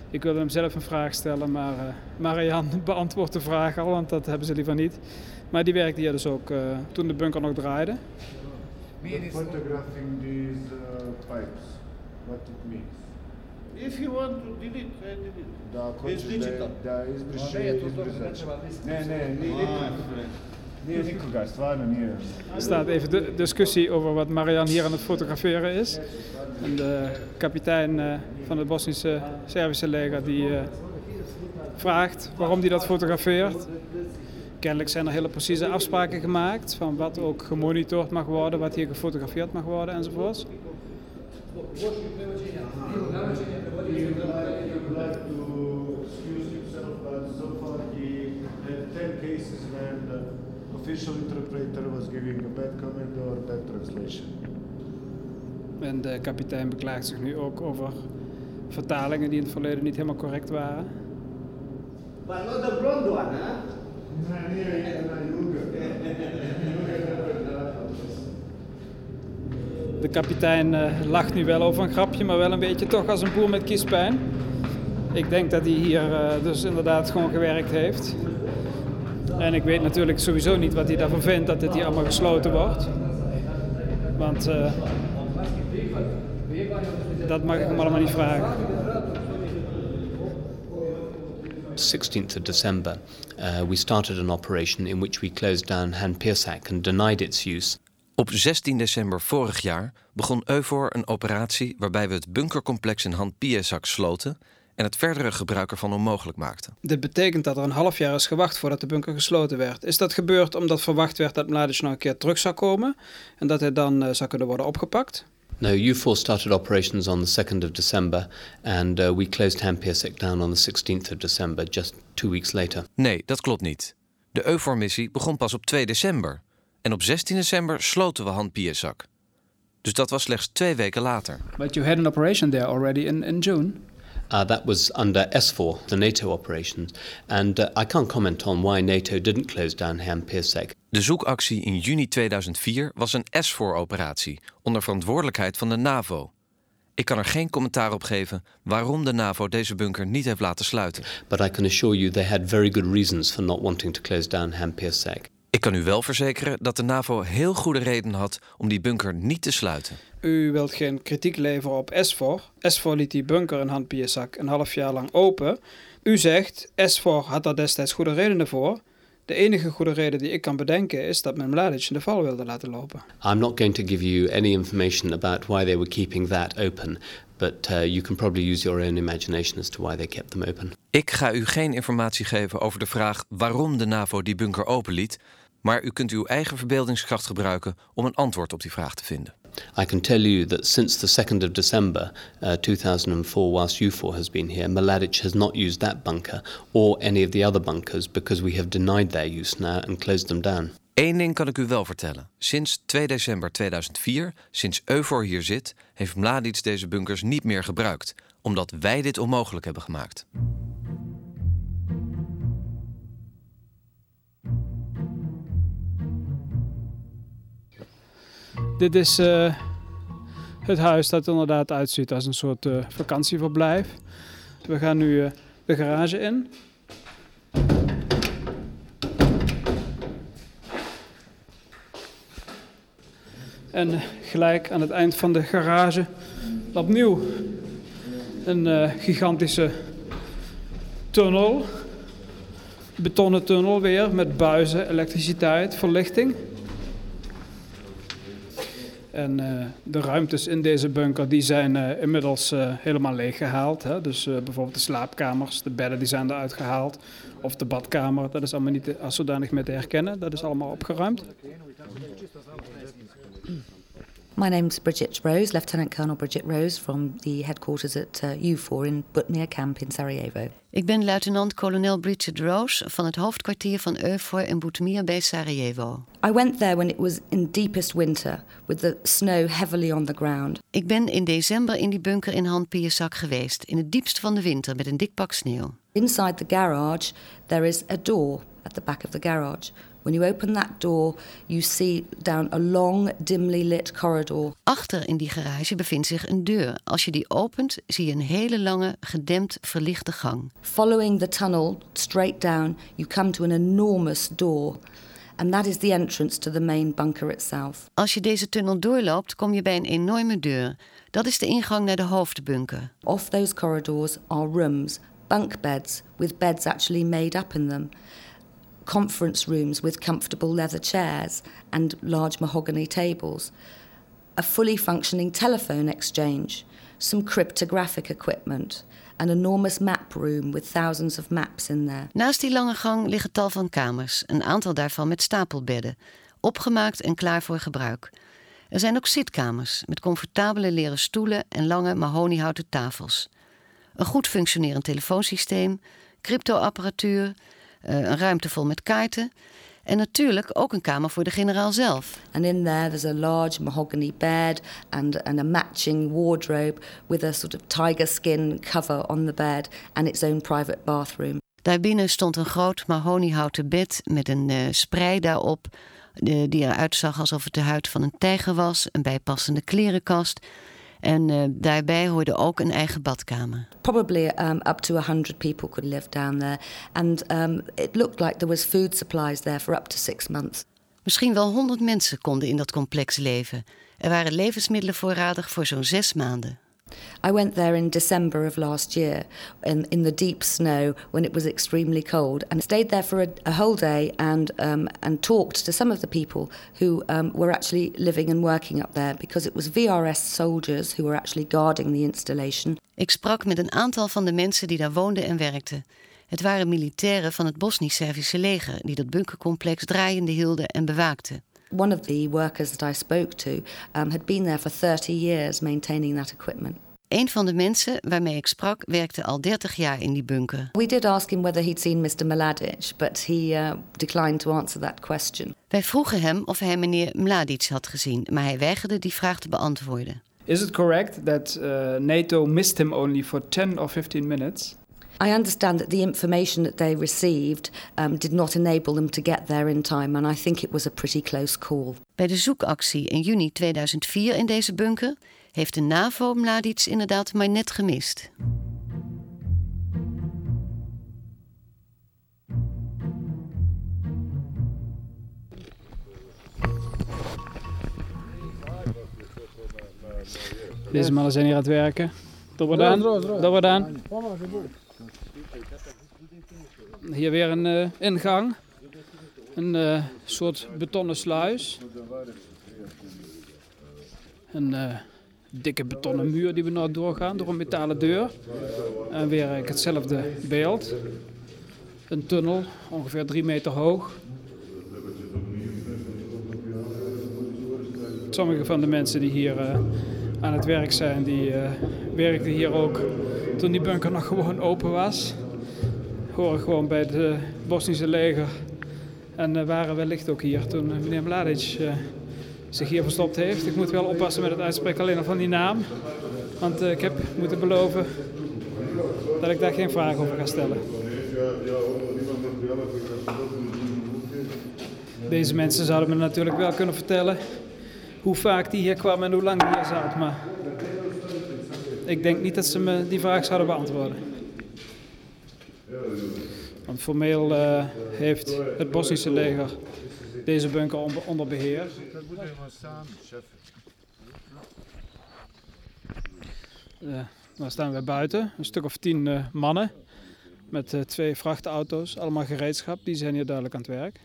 [0.10, 4.10] Ik wilde hem zelf een vraag stellen, maar uh, Marianne beantwoordt de vraag al, want
[4.10, 5.00] dat hebben ze liever niet.
[5.50, 7.96] Maar die werkte hier dus ook uh, toen de bunker nog draaide.
[9.30, 11.64] Photographing these uh, pipes,
[12.26, 12.98] what it means.
[13.76, 15.58] If you want to delete, I delete.
[15.72, 16.70] Da, It's digital.
[16.84, 18.44] Da, izbriše, izbrisač.
[18.86, 19.68] Ne, ne, nije,
[22.56, 26.00] Er staat even de discussie over wat Marianne hier aan het fotograferen is.
[26.64, 28.14] En de kapitein uh,
[28.46, 30.60] van het Bosnische Servische leger die uh,
[31.76, 33.68] vraagt waarom hij dat fotografeert.
[34.60, 38.88] Kennelijk zijn er hele precieze afspraken gemaakt van wat ook gemonitord mag worden, wat hier
[38.88, 40.46] gefotografeerd mag worden enzovoorts.
[41.74, 41.84] He
[44.04, 49.60] would like, he would like to excuse himself, but so far he had 10 cases
[49.72, 50.20] when the
[50.88, 54.26] official interpreter was giving a bad comment or bad translation.
[55.80, 57.90] En de kapitein beklaagt zich nu ook over
[58.68, 60.86] vertalingen die in het verleden niet helemaal correct waren.
[62.26, 63.30] But not the blonde one,
[65.36, 65.66] juga.
[70.02, 73.22] De kapitein uh, lacht nu wel over een grapje, maar wel een beetje toch als
[73.22, 74.20] een boer met kiespijn.
[75.14, 78.16] Ik denk dat hij hier uh, dus inderdaad gewoon gewerkt heeft.
[79.40, 82.52] En ik weet natuurlijk sowieso niet wat hij daarvan vindt dat dit hier allemaal gesloten
[82.52, 82.88] wordt.
[84.18, 84.72] Want uh,
[87.28, 88.56] dat mag ik hem allemaal niet vragen.
[91.78, 92.98] 16th of December,
[93.40, 97.46] uh, we started an operation in which we closed down Han Pirsak and denied its
[97.46, 97.78] use.
[98.16, 103.34] Op 16 december vorig jaar begon Eufor een operatie waarbij we het bunkercomplex in Han
[103.38, 104.38] Piesak sloten
[104.78, 106.74] en het verdere gebruik ervan onmogelijk maakten.
[106.82, 109.84] Dit betekent dat er een half jaar is gewacht voordat de bunker gesloten werd.
[109.84, 112.96] Is dat gebeurd omdat verwacht werd dat Mladic nog een keer terug zou komen
[113.38, 115.26] en dat hij dan uh, zou kunnen worden opgepakt?
[115.58, 118.28] No, U4 started operations on the 2nd of December
[118.64, 122.52] and uh, we closed Han Pirsak down on the 16th of December, just two weeks
[122.52, 122.86] later.
[122.96, 123.96] Nee, dat klopt niet.
[124.32, 126.42] De Eufor-missie begon pas op 2 december.
[126.82, 129.06] En op 16 december sloten we Han Piesak.
[129.82, 131.40] Dus dat was slechts twee weken later.
[131.58, 133.72] But you had an operation there already in, in June?
[134.32, 136.92] Uh, that was under S4, the NATO operations.
[137.28, 140.76] And uh, I can't comment on why NATO didn't close down Han Pirsek.
[140.90, 146.32] De zoekactie in juni 2004 was een S4-operatie onder verantwoordelijkheid van de NAVO.
[146.96, 150.66] Ik kan er geen commentaar op geven waarom de NAVO deze bunker niet heeft laten
[150.66, 151.04] sluiten.
[151.28, 154.30] But I can assure you they had very good reasons for not wanting to close
[154.30, 155.30] down Han Pirsek.
[155.58, 159.14] Ik kan u wel verzekeren dat de NAVO heel goede reden had om die bunker
[159.14, 159.96] niet te sluiten.
[160.22, 162.42] U wilt geen kritiek leveren op SVOR.
[162.60, 165.60] SVOR liet die bunker in Han Piesak een half jaar lang open.
[166.04, 168.80] U zegt, SVOR had daar destijds goede redenen voor.
[169.26, 172.24] De enige goede reden die ik kan bedenken is dat men Mladic in de val
[172.24, 173.02] wilde laten lopen.
[173.24, 176.98] I'm not going to give you any information about why they were keeping that open,
[177.38, 180.44] but uh, you can probably use your own imagination as to why they kept them
[180.44, 180.72] open.
[180.90, 185.20] Ik ga u geen informatie geven over de vraag waarom de NAVO die bunker openliet,
[185.62, 189.34] maar u kunt uw eigen verbeeldingskracht gebruiken om een antwoord op die vraag te vinden.
[189.80, 194.30] I can tell you that since the 2nd of December uh, 2004, whilst U4 has
[194.30, 196.42] been here, Mladic has not used that bunker
[196.72, 200.28] or any of the other bunkers because we have denied their use now and closed
[200.28, 200.72] them down.
[200.94, 202.30] Eén ding kan ik u wel vertellen.
[202.38, 208.16] Sinds 2 december 2004, sinds Eufor hier zit, heeft Mladic deze bunkers niet meer gebruikt,
[208.42, 210.26] omdat wij dit onmogelijk hebben gemaakt.
[218.78, 219.54] Dit is uh,
[220.60, 223.88] het huis dat er inderdaad uitziet als een soort uh, vakantieverblijf.
[224.66, 225.30] We gaan nu uh,
[225.66, 226.48] de garage in.
[233.72, 236.06] En gelijk aan het eind van de garage
[236.74, 237.20] opnieuw
[238.46, 239.72] een gigantische
[241.10, 241.66] tunnel.
[242.96, 246.36] Betonnen tunnel weer met buizen, elektriciteit, verlichting.
[249.18, 253.84] En uh, de ruimtes in deze bunker die zijn uh, inmiddels uh, helemaal leeggehaald.
[253.84, 254.02] Hè?
[254.02, 256.98] Dus bijvoorbeeld de slaapkamers, de bedden die zijn eruit gehaald.
[257.42, 260.20] Of de badkamer, dat is allemaal niet als zodanig meer te herkennen.
[260.20, 261.24] Dat is allemaal opgeruimd.
[264.40, 269.04] My name's Bridget Rose, Lieutenant Colonel Bridget Rose from the headquarters at uh, U4 in
[269.12, 270.48] Butmir Camp in Sarajevo.
[270.70, 276.04] Ik ben luitenant-kolonel Bridget Rose van het hoofdkwartier van U4 in Butmir bij Sarajevo.
[276.26, 280.14] I went there when it was in deepest winter, with the snow heavily on the
[280.14, 280.60] ground.
[280.70, 284.42] Ik ben in december in die bunker in Handpiersak geweest, in het diepst van de
[284.42, 285.74] winter met een dik pak sneeuw.
[285.92, 287.12] Inside the garage,
[287.46, 289.72] there is a door at the back of the garage.
[290.08, 291.16] When you open that door,
[291.46, 294.54] you see down a long, dimly lit corridor.
[294.64, 296.80] Achter in die garage bevindt zich een deur.
[296.84, 300.52] Als je die opent, zie je een hele lange, gedempt verlichte gang.
[300.62, 304.78] Following the tunnel straight down, you come to an enormous door.
[305.36, 307.90] And that is the entrance to the main bunker itself.
[307.94, 310.76] Als je deze tunnel doorloopt, kom je bij een enorme deur.
[311.12, 312.92] Dat is de ingang naar de hoofdbunker.
[313.04, 317.90] Off those corridors are rooms, bunk beds, with beds actually made up in them.
[318.88, 323.52] Conference rooms with comfortable leather chairs and large mahogany tables.
[324.38, 326.64] A fully functioning telephone exchange,
[326.98, 328.86] some cryptographic equipment,
[329.20, 332.08] an enormous map room with thousands of maps in there.
[332.14, 335.98] Naast die lange gang liggen tal van kamers, een aantal daarvan met stapelbedden,
[336.40, 338.10] opgemaakt en klaar voor gebruik.
[338.70, 343.30] Er zijn ook zitkamers met comfortabele leren stoelen en lange mahoniehouten tafels.
[343.96, 345.82] Een goed functionerend telefoonsysteem,
[346.22, 347.34] cryptoapparatuur,
[347.82, 349.32] een ruimte vol met kaarten
[349.88, 352.20] en natuurlijk ook een kamer voor de generaal zelf.
[352.32, 357.32] And in there there's a large mahogany bed and, and a matching wardrobe with a
[357.32, 361.38] sort of tiger skin cover on the bed and its own private bathroom.
[361.62, 365.68] Daarbinnen stond een groot mahoniehouten bed met een uh, sprei daarop,
[366.16, 370.46] uh, die eruit zag alsof het de huid van een tijger was, een bijpassende klerenkast.
[371.00, 373.68] En uh, daarbij hoorde ook een eigen badkamer.
[373.82, 376.58] Probably um, up to 100 people could live down there.
[376.92, 380.64] And um, it looked like there was food supplies there for up to six months.
[381.04, 383.64] Misschien wel 100 mensen konden in dat complex leven.
[383.98, 386.60] Er waren levensmiddelen voorradig voor zo'n zes maanden.
[387.24, 389.26] I went there in December of last year
[389.64, 393.28] in, in the deep snow when it was extremely cold and stayed there for a,
[393.46, 397.52] a whole day and, um, and talked to some of the people who um, were
[397.52, 401.92] actually living and working up there because it was VRS soldiers who were actually guarding
[401.94, 402.78] the installation.
[402.96, 405.86] Ik sprak met een aantal van de mensen die daar woonden en werkten.
[406.28, 411.44] Het waren militairen van het Bosnisch-Servische leger die dat bunkercomplex draaiende hielden en bewaakten.
[411.70, 413.52] One of the workers that I spoke to
[413.96, 416.78] um, had been there for 30 years maintaining that equipment.
[417.08, 420.70] Een van de mensen waarmee ik sprak werkte al 30 jaar in die bunker.
[420.72, 422.26] We did ask him whether he'd seen Mr.
[422.26, 425.56] Mladic, but he uh, declined to answer that question.
[425.68, 429.50] Wij vroegen hem of hij meneer Mladic had gezien, maar hij weigerde die vraag te
[429.50, 430.22] beantwoorden.
[430.44, 434.76] Is it correct that uh, NATO missed him only for 10 or 15 minutes?
[435.20, 439.48] I understand that the information that they received um, did not enable them to get
[439.48, 441.96] there in time, and I think it was a pretty close call.
[442.16, 445.16] Bij de zoekactie in juni 2004 in deze bunker
[445.52, 448.30] heeft de NAVO Mladic inderdaad maar net gemist.
[460.92, 462.12] Deze mannen zijn hier aan het werken.
[462.56, 463.02] Dobar dan.
[463.42, 464.02] Dobar dan.
[467.14, 468.56] Hier weer een uh, ingang.
[469.54, 471.80] Een uh, soort betonnen sluis.
[474.52, 474.96] Een uh,
[475.50, 478.30] dikke betonnen muur die we nou doorgaan door een metalen deur.
[479.12, 480.94] En weer hetzelfde beeld.
[482.10, 484.12] Een tunnel, ongeveer drie meter hoog.
[488.30, 489.80] Sommige van de mensen die hier
[490.40, 491.52] aan het werk zijn, die
[492.16, 493.02] werkten hier ook
[493.58, 495.34] toen die bunker nog gewoon open was.
[496.38, 498.48] Horen gewoon bij het Bosnische leger.
[499.36, 501.78] En uh, waren wellicht ook hier toen meneer Mladic
[502.70, 503.68] zich hier verstopt heeft.
[503.68, 505.78] Ik moet wel oppassen met het uitspreken alleen al van die naam.
[506.60, 508.06] Want ik heb moeten beloven
[509.42, 510.78] dat ik daar geen vragen over ga stellen.
[515.30, 517.38] Deze mensen zouden me natuurlijk wel kunnen vertellen
[518.22, 520.16] hoe vaak die hier kwam en hoe lang die hier zat.
[520.16, 520.38] Maar
[522.06, 524.37] ik denk niet dat ze me die vraag zouden beantwoorden.
[526.86, 529.70] Want formeel uh, heeft het Bosnische leger
[530.46, 531.88] deze bunker onder, beheer.
[537.00, 537.20] Uh,
[537.56, 539.92] dan staan we buiten, een stuk of tien uh, mannen
[540.70, 544.20] met uh, twee vrachtauto's, allemaal gereedschap, die zijn hier duidelijk aan het werk.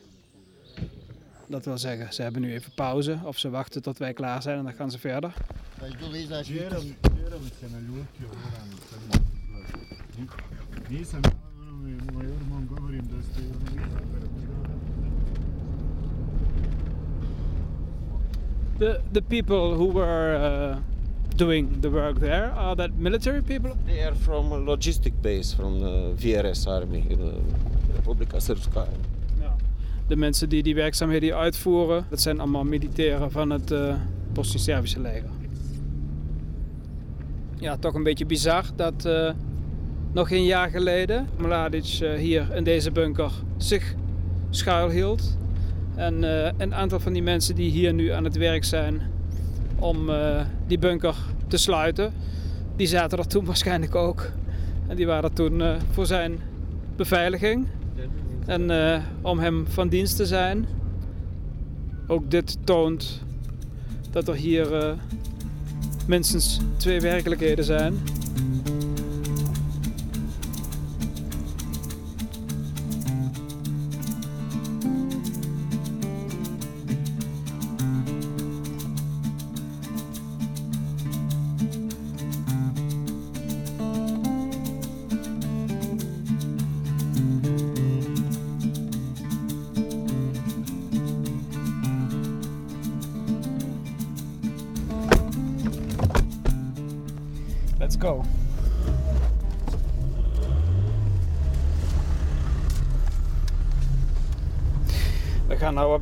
[1.47, 4.59] Dat wil zeggen, ze hebben nu even pauze of ze wachten tot wij klaar zijn
[4.59, 5.35] en dan gaan ze verder.
[18.79, 20.77] The the people who were uh,
[21.37, 23.77] doing the work there are that military people?
[23.87, 27.35] They are from a logistic base from the VRS army in the
[27.97, 28.87] Republika Srpska.
[30.07, 33.95] De mensen die die werkzaamheden uitvoeren, dat zijn allemaal militairen van het uh,
[34.33, 35.31] Bosnisch-Servische leger.
[37.59, 39.31] Ja, toch een beetje bizar dat uh,
[40.13, 43.95] nog een jaar geleden Mladic uh, hier in deze bunker zich
[44.51, 45.37] schuilhield.
[45.95, 46.23] En
[46.63, 49.01] een aantal van die mensen die hier nu aan het werk zijn
[49.79, 50.11] om
[50.67, 51.15] die bunker
[51.49, 52.13] te sluiten,
[52.77, 54.31] die zaten er toen waarschijnlijk ook.
[54.87, 56.39] En die waren toen voor zijn
[56.97, 57.67] beveiliging
[58.47, 58.71] en
[59.21, 60.67] om hem van dienst te zijn.
[62.07, 63.23] Ook dit toont
[64.11, 64.97] dat er hier
[66.07, 67.95] minstens twee werkelijkheden zijn.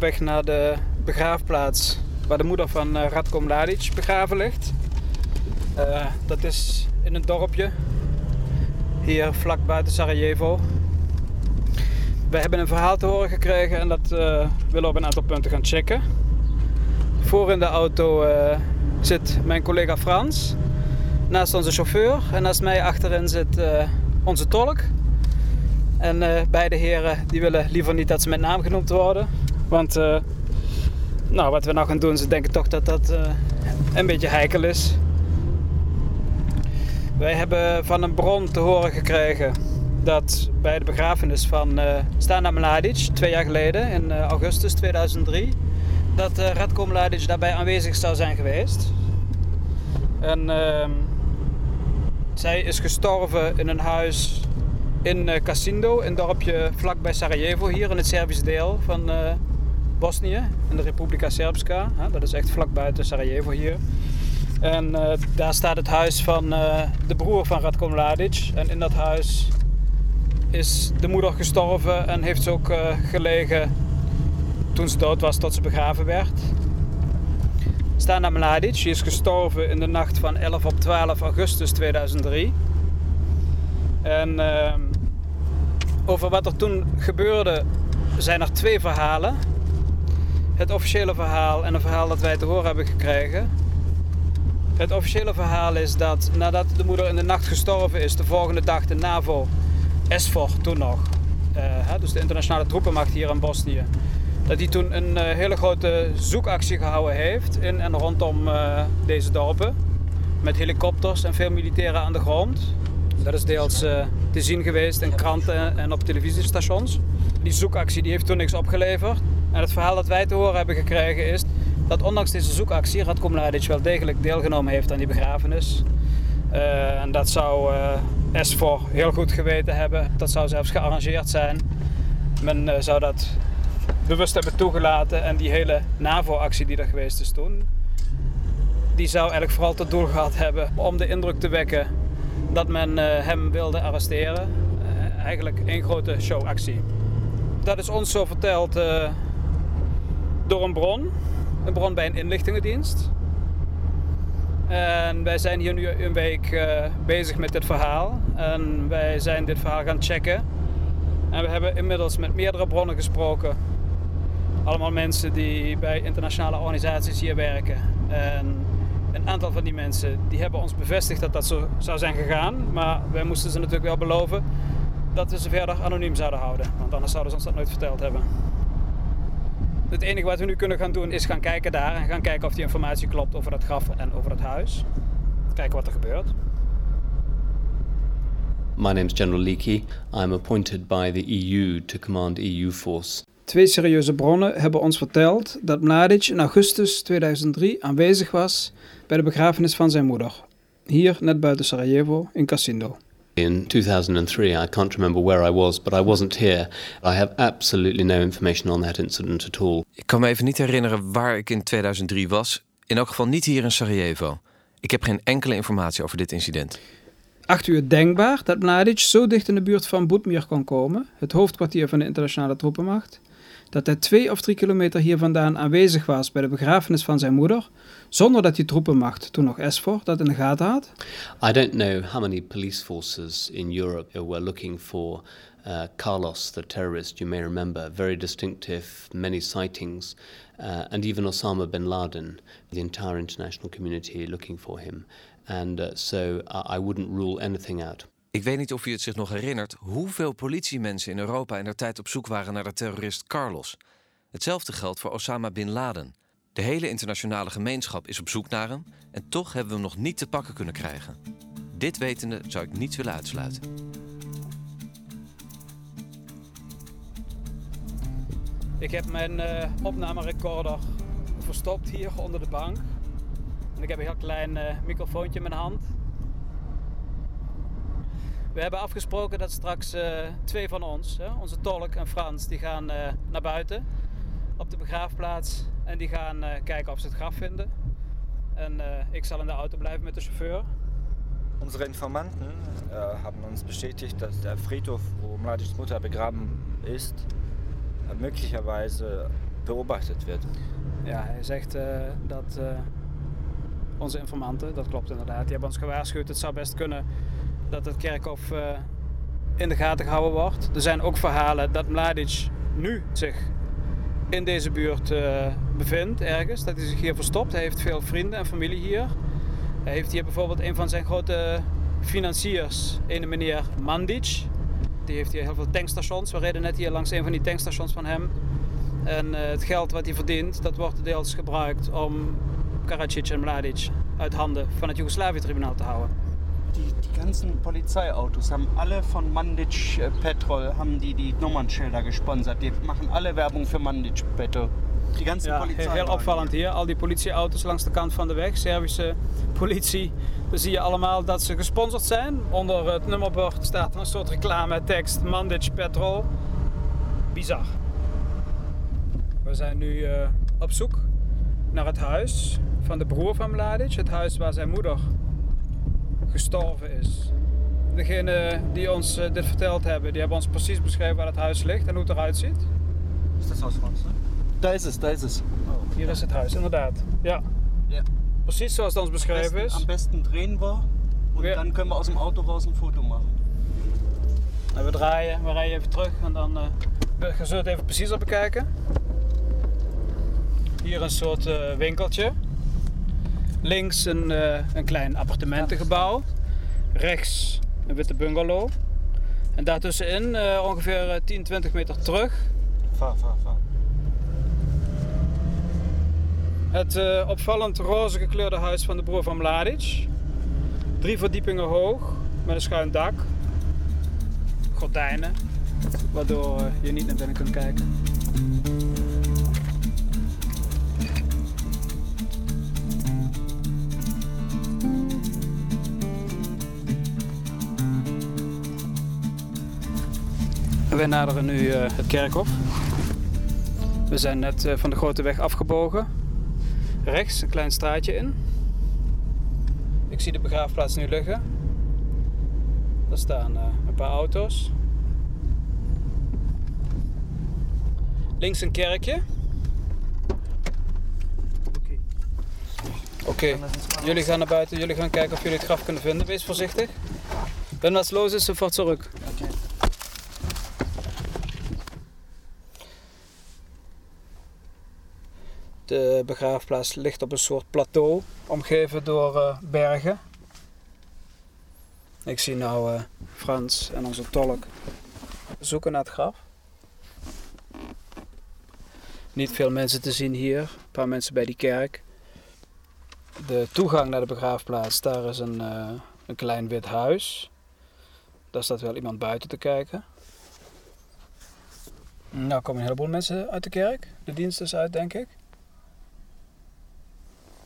[0.00, 4.72] Weg naar de begraafplaats waar de moeder van uh, Radko Mladic begraven ligt.
[5.78, 7.70] Uh, dat is in een dorpje
[9.00, 10.60] hier vlak buiten Sarajevo.
[12.30, 14.18] We hebben een verhaal te horen gekregen en dat uh,
[14.70, 16.02] willen we op een aantal punten gaan checken.
[17.20, 18.26] Voor in de auto
[19.00, 20.54] zit mijn collega Frans
[21.28, 22.18] naast onze chauffeur.
[22.32, 23.60] En naast mij achterin zit
[24.24, 24.80] onze tolk.
[25.98, 29.28] En beide heren die willen liever niet dat ze met naam genoemd worden.
[29.70, 30.16] Want uh,
[31.28, 33.14] nou, wat we nou gaan doen, ze denken toch dat dat
[33.94, 34.94] een beetje heikel is.
[37.18, 39.52] Wij hebben van een bron te horen gekregen
[40.02, 45.52] dat bij de begrafenis van uh, Stana Mladic, twee jaar geleden, in augustus 2003,
[46.14, 48.92] dat Radko Mladic daarbij aanwezig zou zijn geweest.
[50.20, 50.90] En ehm,
[52.34, 54.40] zij is gestorven in een huis
[55.02, 59.10] in Casindo, een dorpje vlakbij Sarajevo, hier in het Servische deel van
[60.00, 61.90] Bosnië, in de Republika Srpska.
[62.12, 63.76] dat is echt vlak buiten Sarajevo hier.
[64.60, 66.50] En uh, daar staat het huis van
[67.06, 68.50] de broer van Radko Mladic.
[68.54, 69.48] En in dat huis
[70.50, 72.72] is de moeder gestorven en heeft ze ook
[73.10, 73.74] gelegen
[74.72, 76.40] toen ze dood was tot ze begraven werd.
[77.96, 82.52] Stana Mladic is gestorven in de nacht van 11 op 12 augustus 2003.
[84.02, 84.74] En uh,
[86.04, 87.64] over wat er toen gebeurde
[88.18, 89.34] zijn er twee verhalen.
[90.60, 93.50] Het officiële verhaal en een verhaal dat wij te horen hebben gekregen.
[94.76, 98.60] Het officiële verhaal is dat nadat de moeder in de nacht gestorven is, de volgende
[98.60, 99.46] dag de NAVO,
[100.08, 100.98] SFOR toen nog,
[101.56, 103.84] uh, dus de internationale troepenmacht hier in Bosnië,
[104.46, 109.30] dat hij toen een uh, hele grote zoekactie gehouden heeft in en rondom uh, deze
[109.30, 109.74] dorpen.
[110.40, 112.74] Met helikopters en veel militairen aan de grond.
[113.22, 113.78] Dat is deels
[114.30, 116.98] te zien geweest in kranten en op televisiestations.
[117.42, 119.20] Die zoekactie die heeft toen niks opgeleverd.
[119.52, 121.42] En het verhaal dat wij te horen hebben gekregen is
[121.86, 125.82] dat ondanks deze zoekactie Radko Mladic wel degelijk deelgenomen heeft aan die begrafenis.
[127.00, 127.74] en dat zou
[128.32, 130.10] SVOR heel goed geweten hebben.
[130.16, 131.58] Dat zou zelfs gearrangeerd zijn.
[132.42, 133.28] Men zou dat
[134.06, 135.24] bewust hebben toegelaten.
[135.24, 137.62] En die hele NAVO-actie die er geweest is toen,
[138.94, 141.86] die zou eigenlijk vooral tot doel gehad hebben om de indruk te wekken
[142.52, 144.48] dat men uh, hem wilde arresteren.
[144.82, 146.80] Uh, eigenlijk één grote showactie.
[147.62, 149.08] Dat is ons zo verteld uh,
[150.50, 151.10] door een bron.
[151.64, 153.10] Een bron bij een inlichtingendienst.
[154.66, 156.66] En wij zijn hier nu een week
[157.06, 158.20] bezig met dit verhaal.
[158.34, 160.44] En wij zijn dit verhaal gaan checken.
[161.30, 163.56] En we hebben inmiddels met meerdere bronnen gesproken
[164.64, 167.76] allemaal mensen die bij internationale organisaties hier werken.
[168.08, 168.56] En
[169.12, 172.72] een aantal van die mensen die hebben ons bevestigd dat dat zo zou zijn gegaan.
[172.72, 174.44] Maar wij moesten ze natuurlijk wel beloven
[175.14, 176.66] dat we ze verder anoniem zouden houden.
[176.78, 178.22] Want anders zouden ze ons dat nooit verteld hebben.
[179.90, 182.48] Het enige wat we nu kunnen gaan doen is gaan kijken daar en gaan kijken
[182.48, 184.84] of die informatie klopt over dat graf en over het huis.
[185.54, 186.26] Kijken wat er gebeurt.
[188.76, 189.84] My name is General Leakey.
[190.14, 193.24] I'm appointed by the EU to command EU force.
[193.44, 198.72] Twee serieuze bronnen hebben ons verteld dat Mladic in augustus 2003 aanwezig was
[199.06, 200.44] bij de begrafenis van zijn moeder.
[200.86, 202.96] Hier net buiten Sarajevo in Casindo.
[203.34, 206.68] In 2003, I can't remember where I was, but I wasn't here.
[207.04, 209.84] I have absolutely no information on that incident at all.
[209.94, 212.62] Ik kan me even niet herinneren waar ik in 2003 was.
[212.86, 214.40] In elk geval niet hier in Sarajevo.
[214.80, 216.80] Ik heb geen enkele informatie over dit incident.
[217.44, 221.32] Acht u denkbaar dat Mladic zo dicht in de buurt van Boetmir kon komen, het
[221.32, 223.20] hoofdkwartier van de internationale troepenmacht,
[223.70, 227.34] dat hij twee of drie kilometer hier vandaan aanwezig was bij de begrafenis van zijn
[227.34, 227.70] moeder,
[228.08, 230.92] zonder dat die troepenmacht, toen nog ESFOR, dat in de gaten had?
[231.44, 235.22] I don't know how many police forces in Europe were looking for
[235.66, 240.16] uh, Carlos, the terrorist, you may remember, very distinctive, many sightings,
[240.58, 242.40] uh, and even Osama bin Laden,
[242.70, 245.04] the entire international community looking for him.
[245.48, 248.04] And uh, so I wouldn't rule anything out.
[248.32, 251.74] Ik weet niet of u het zich nog herinnert hoeveel politiemensen in Europa in der
[251.74, 253.76] tijd op zoek waren naar de terrorist Carlos.
[254.30, 256.14] Hetzelfde geldt voor Osama bin Laden.
[256.52, 259.96] De hele internationale gemeenschap is op zoek naar hem en toch hebben we hem nog
[259.96, 261.16] niet te pakken kunnen krijgen.
[261.74, 263.62] Dit wetende zou ik niet willen uitsluiten.
[268.78, 270.78] Ik heb mijn uh, opnamerecorder
[271.38, 272.76] verstopt hier onder de bank.
[273.76, 275.82] En ik heb een heel klein uh, microfoontje in mijn hand.
[278.52, 280.02] We hebben afgesproken dat straks uh,
[280.44, 282.96] twee van ons, hè, onze tolk en Frans, die gaan uh,
[283.30, 283.86] naar buiten
[284.56, 287.70] op de begraafplaats en die gaan kijken of ze het graf vinden.
[288.54, 288.80] En
[289.10, 290.64] ik zal in de auto blijven met de chauffeur.
[291.60, 292.52] Unsere Informanten
[292.90, 296.48] äh, haben uns bestätigt, dass der Friedhof, wo Mladics Mutter begraben
[296.82, 297.26] ist,
[298.08, 299.30] äh, möglicherweise
[299.64, 300.46] beobachtet wird.
[301.04, 301.82] Ja, hij zegt uh,
[302.26, 302.78] dat uh,
[303.98, 306.28] onze informanten, dat klopt inderdaad, die hebben ons gewaarschuwd.
[306.28, 307.06] Het zou best kunnen
[307.70, 308.58] dat het kerkhof uh,
[309.56, 310.70] in de gaten gehouden wordt.
[310.74, 313.36] Er zijn ook verhalen dat Mladic nu zich
[314.28, 315.12] in deze buurt
[315.76, 316.64] bevindt, ergens.
[316.64, 317.52] Dat hij zich hier verstopt.
[317.52, 319.06] Hij heeft veel vrienden en familie hier.
[319.84, 321.60] Hij heeft hier bijvoorbeeld een van zijn grote
[322.00, 324.42] financiers, een meneer Mandic.
[325.04, 326.32] Die heeft hier heel veel tankstations.
[326.32, 328.30] We reden net hier langs een van die tankstations van hem.
[329.04, 332.36] En uh, het geld wat hij verdient, dat wordt deels gebruikt om
[332.84, 336.16] Karadzic en Mladic uit handen van het Joegoslavië-tribunaal te houden.
[336.74, 342.62] Die, die ganzen Polizeiautos haben alle von Mandic äh, Petrol haben die die Nummernschilder gesponsert.
[342.62, 344.68] Die machen alle Werbung für Mandic Petrol.
[345.18, 346.72] Die ganzen ja, heel opvallend hier.
[346.72, 349.14] Al die politieauto's langs de kant van de weg, Servische
[349.52, 350.12] politie.
[350.48, 352.40] Dan zie je allemaal dat ze gesponsord zijn.
[352.50, 356.24] Onder het nummerbord staat een soort reclame tekst Mandic Petrol.
[357.32, 357.64] Bizar.
[359.42, 360.98] We zijn nu uh, op zoek
[361.70, 363.92] naar het huis van de broer van Mladic.
[363.92, 364.98] Het huis waar zijn moeder
[366.30, 367.32] gestorven is.
[367.94, 371.62] Degene die ons uh, dit verteld hebben, die hebben ons precies beschreven waar het huis
[371.62, 372.66] ligt en hoe het eruit ziet.
[373.40, 374.00] Is dat zoals Frans?
[374.58, 375.42] Daar is het, daar is het.
[375.68, 377.04] Oh, hier is het huis, inderdaad.
[377.22, 377.40] Ja.
[377.86, 378.02] ja.
[378.44, 379.74] Precies zoals het ons beschreven is.
[379.74, 380.58] Am besten drehen
[381.34, 381.54] und ja.
[381.54, 383.28] dann können wir aus dem Auto raus ein Foto machen.
[384.76, 386.62] En we draaien, we rijden even terug en dan uh,
[387.20, 388.74] gaan we het even precies op bekijken.
[390.82, 392.32] Hier een soort uh, winkeltje.
[393.62, 396.22] Links een, uh, een klein appartementengebouw.
[396.92, 398.68] Rechts een witte bungalow.
[399.54, 402.32] En daartussenin uh, ongeveer 10, 20 meter terug.
[402.96, 403.56] Va, va, va.
[406.70, 410.06] Het uh, opvallend roze gekleurde huis van de broer van Mladic.
[410.98, 413.12] Drie verdiepingen hoog, met een schuin dak.
[414.74, 415.32] Gordijnen,
[416.12, 418.02] waardoor je niet naar binnen kunt kijken.
[431.00, 432.48] Wij naderen nu uh, het kerkhof.
[434.08, 436.06] We zijn net uh, van de grote weg afgebogen.
[437.04, 438.34] Rechts een klein straatje in.
[440.08, 441.42] Ik zie de begraafplaats nu liggen.
[443.08, 444.72] Daar staan uh, een paar auto's.
[448.38, 449.22] Links een kerkje.
[453.24, 453.56] Oké, okay.
[454.04, 456.26] jullie gaan naar buiten, jullie gaan kijken of jullie het graf kunnen vinden.
[456.26, 456.88] Wees voorzichtig.
[457.80, 459.10] Wenn was los ist, sofort zurück.
[459.34, 459.49] Okay.
[465.90, 470.20] De begraafplaats ligt op een soort plateau, omgeven door uh, bergen.
[472.24, 473.02] Ik zie nou uh,
[473.34, 474.64] Frans en onze tolk
[475.58, 476.36] zoeken naar het graf.
[479.32, 482.02] Niet veel mensen te zien hier, een paar mensen bij die kerk.
[483.46, 485.90] De toegang naar de begraafplaats, daar is een, uh,
[486.26, 487.50] een klein wit huis.
[488.50, 490.04] Daar staat wel iemand buiten te kijken.
[492.30, 494.08] Nou komen een heleboel mensen uit de kerk.
[494.24, 495.28] De dienst is uit, denk ik.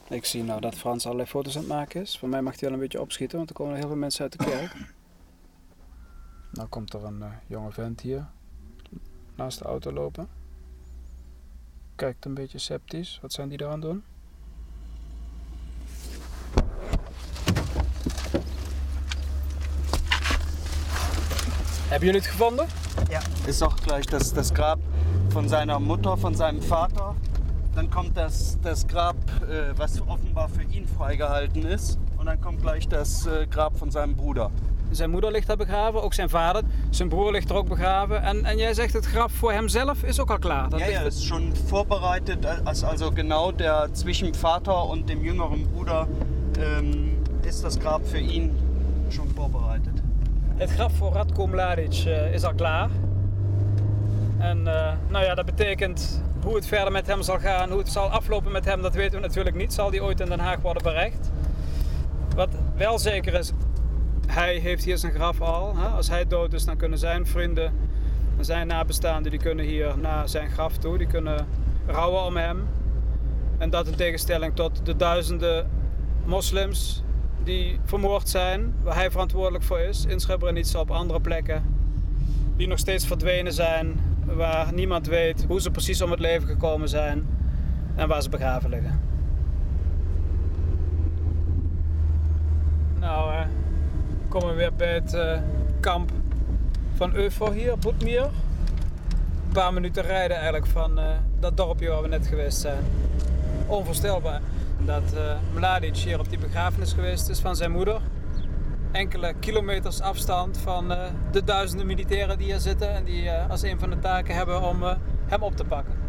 [0.09, 2.19] Ik zie nou dat Frans allerlei foto's aan het maken is.
[2.19, 4.39] Voor mij mag hij wel een beetje opschieten, want er komen heel veel mensen uit
[4.39, 4.77] de kerk.
[6.51, 8.27] Nou komt er een uh, jonge vent hier
[9.35, 10.29] naast de auto lopen.
[11.95, 13.19] Kijkt een beetje sceptisch.
[13.23, 14.05] Wat zijn die eraan doen?
[21.89, 22.67] Hebben jullie het gevonden?
[23.09, 23.21] Ja.
[23.47, 24.79] Ist auch gleich das, das Grab
[25.29, 27.15] von seiner Mutter, von seinem Vater.
[27.75, 31.99] Dann kommt das, das Grab, äh, was offenbar für ihn freigehalten ist.
[32.19, 34.51] Und dann kommt gleich das äh, Grab von seinem Bruder.
[34.91, 36.63] Zijn moeder ligt daar begraven, ook zijn vader.
[36.91, 38.23] Zijn broer ligt er ook begraven.
[38.23, 40.69] En, en jij zegt het graf voor hemzelf is ook al klaar.
[40.69, 42.47] Dat ja, ja, ist schon vorbereitet.
[42.65, 46.07] Also genau der zwischen Vater und dem jüngeren Bruder
[46.59, 48.51] ähm, ist das Grab für ihn
[49.11, 50.03] schon vorbereitet.
[50.57, 52.91] Het graf voor Radko Mladic uh, is al klaar.
[54.39, 57.89] En uh, nou ja, dat betekent hoe het verder met hem zal gaan, hoe het
[57.89, 59.73] zal aflopen met hem, dat weten we natuurlijk niet.
[59.73, 61.31] Zal die ooit in Den Haag worden berecht?
[62.35, 63.53] Wat wel zeker is,
[64.27, 65.77] hij heeft hier zijn graf al.
[65.77, 65.87] Hè?
[65.87, 67.73] Als hij dood is, dan kunnen zijn vrienden
[68.39, 70.99] en zijn nabestaanden die kunnen hier naar zijn graf toe.
[70.99, 71.47] Die kunnen
[71.87, 72.69] rouwen om hem.
[73.59, 75.71] En dat in tegenstelling tot de duizenden
[76.25, 77.03] moslims
[77.43, 81.65] die vermoord zijn, waar hij verantwoordelijk voor is, in Srebrenica op andere plekken,
[82.57, 86.89] die nog steeds verdwenen zijn, waar niemand weet hoe ze precies om het leven gekomen
[86.89, 87.27] zijn
[87.95, 89.01] en waar ze begraven liggen.
[93.01, 93.41] Nou, uh,
[94.29, 95.39] komen we weer bij het uh,
[95.81, 96.11] kamp
[96.95, 98.23] van Eufor hier, Boetmier.
[98.23, 101.05] Een paar minuten rijden eigenlijk van uh,
[101.41, 102.85] dat dorpje waar we net geweest zijn.
[103.67, 104.41] Onvoorstelbaar
[104.85, 105.15] dat
[105.55, 108.01] Mladic hier op die begrafenis geweest is van zijn moeder.
[108.95, 110.99] Enkele kilometers afstand van uh,
[111.31, 114.63] de duizenden militairen die hier zitten en die uh, als een van de taken hebben
[114.63, 114.83] om
[115.27, 116.04] hem op te pakken.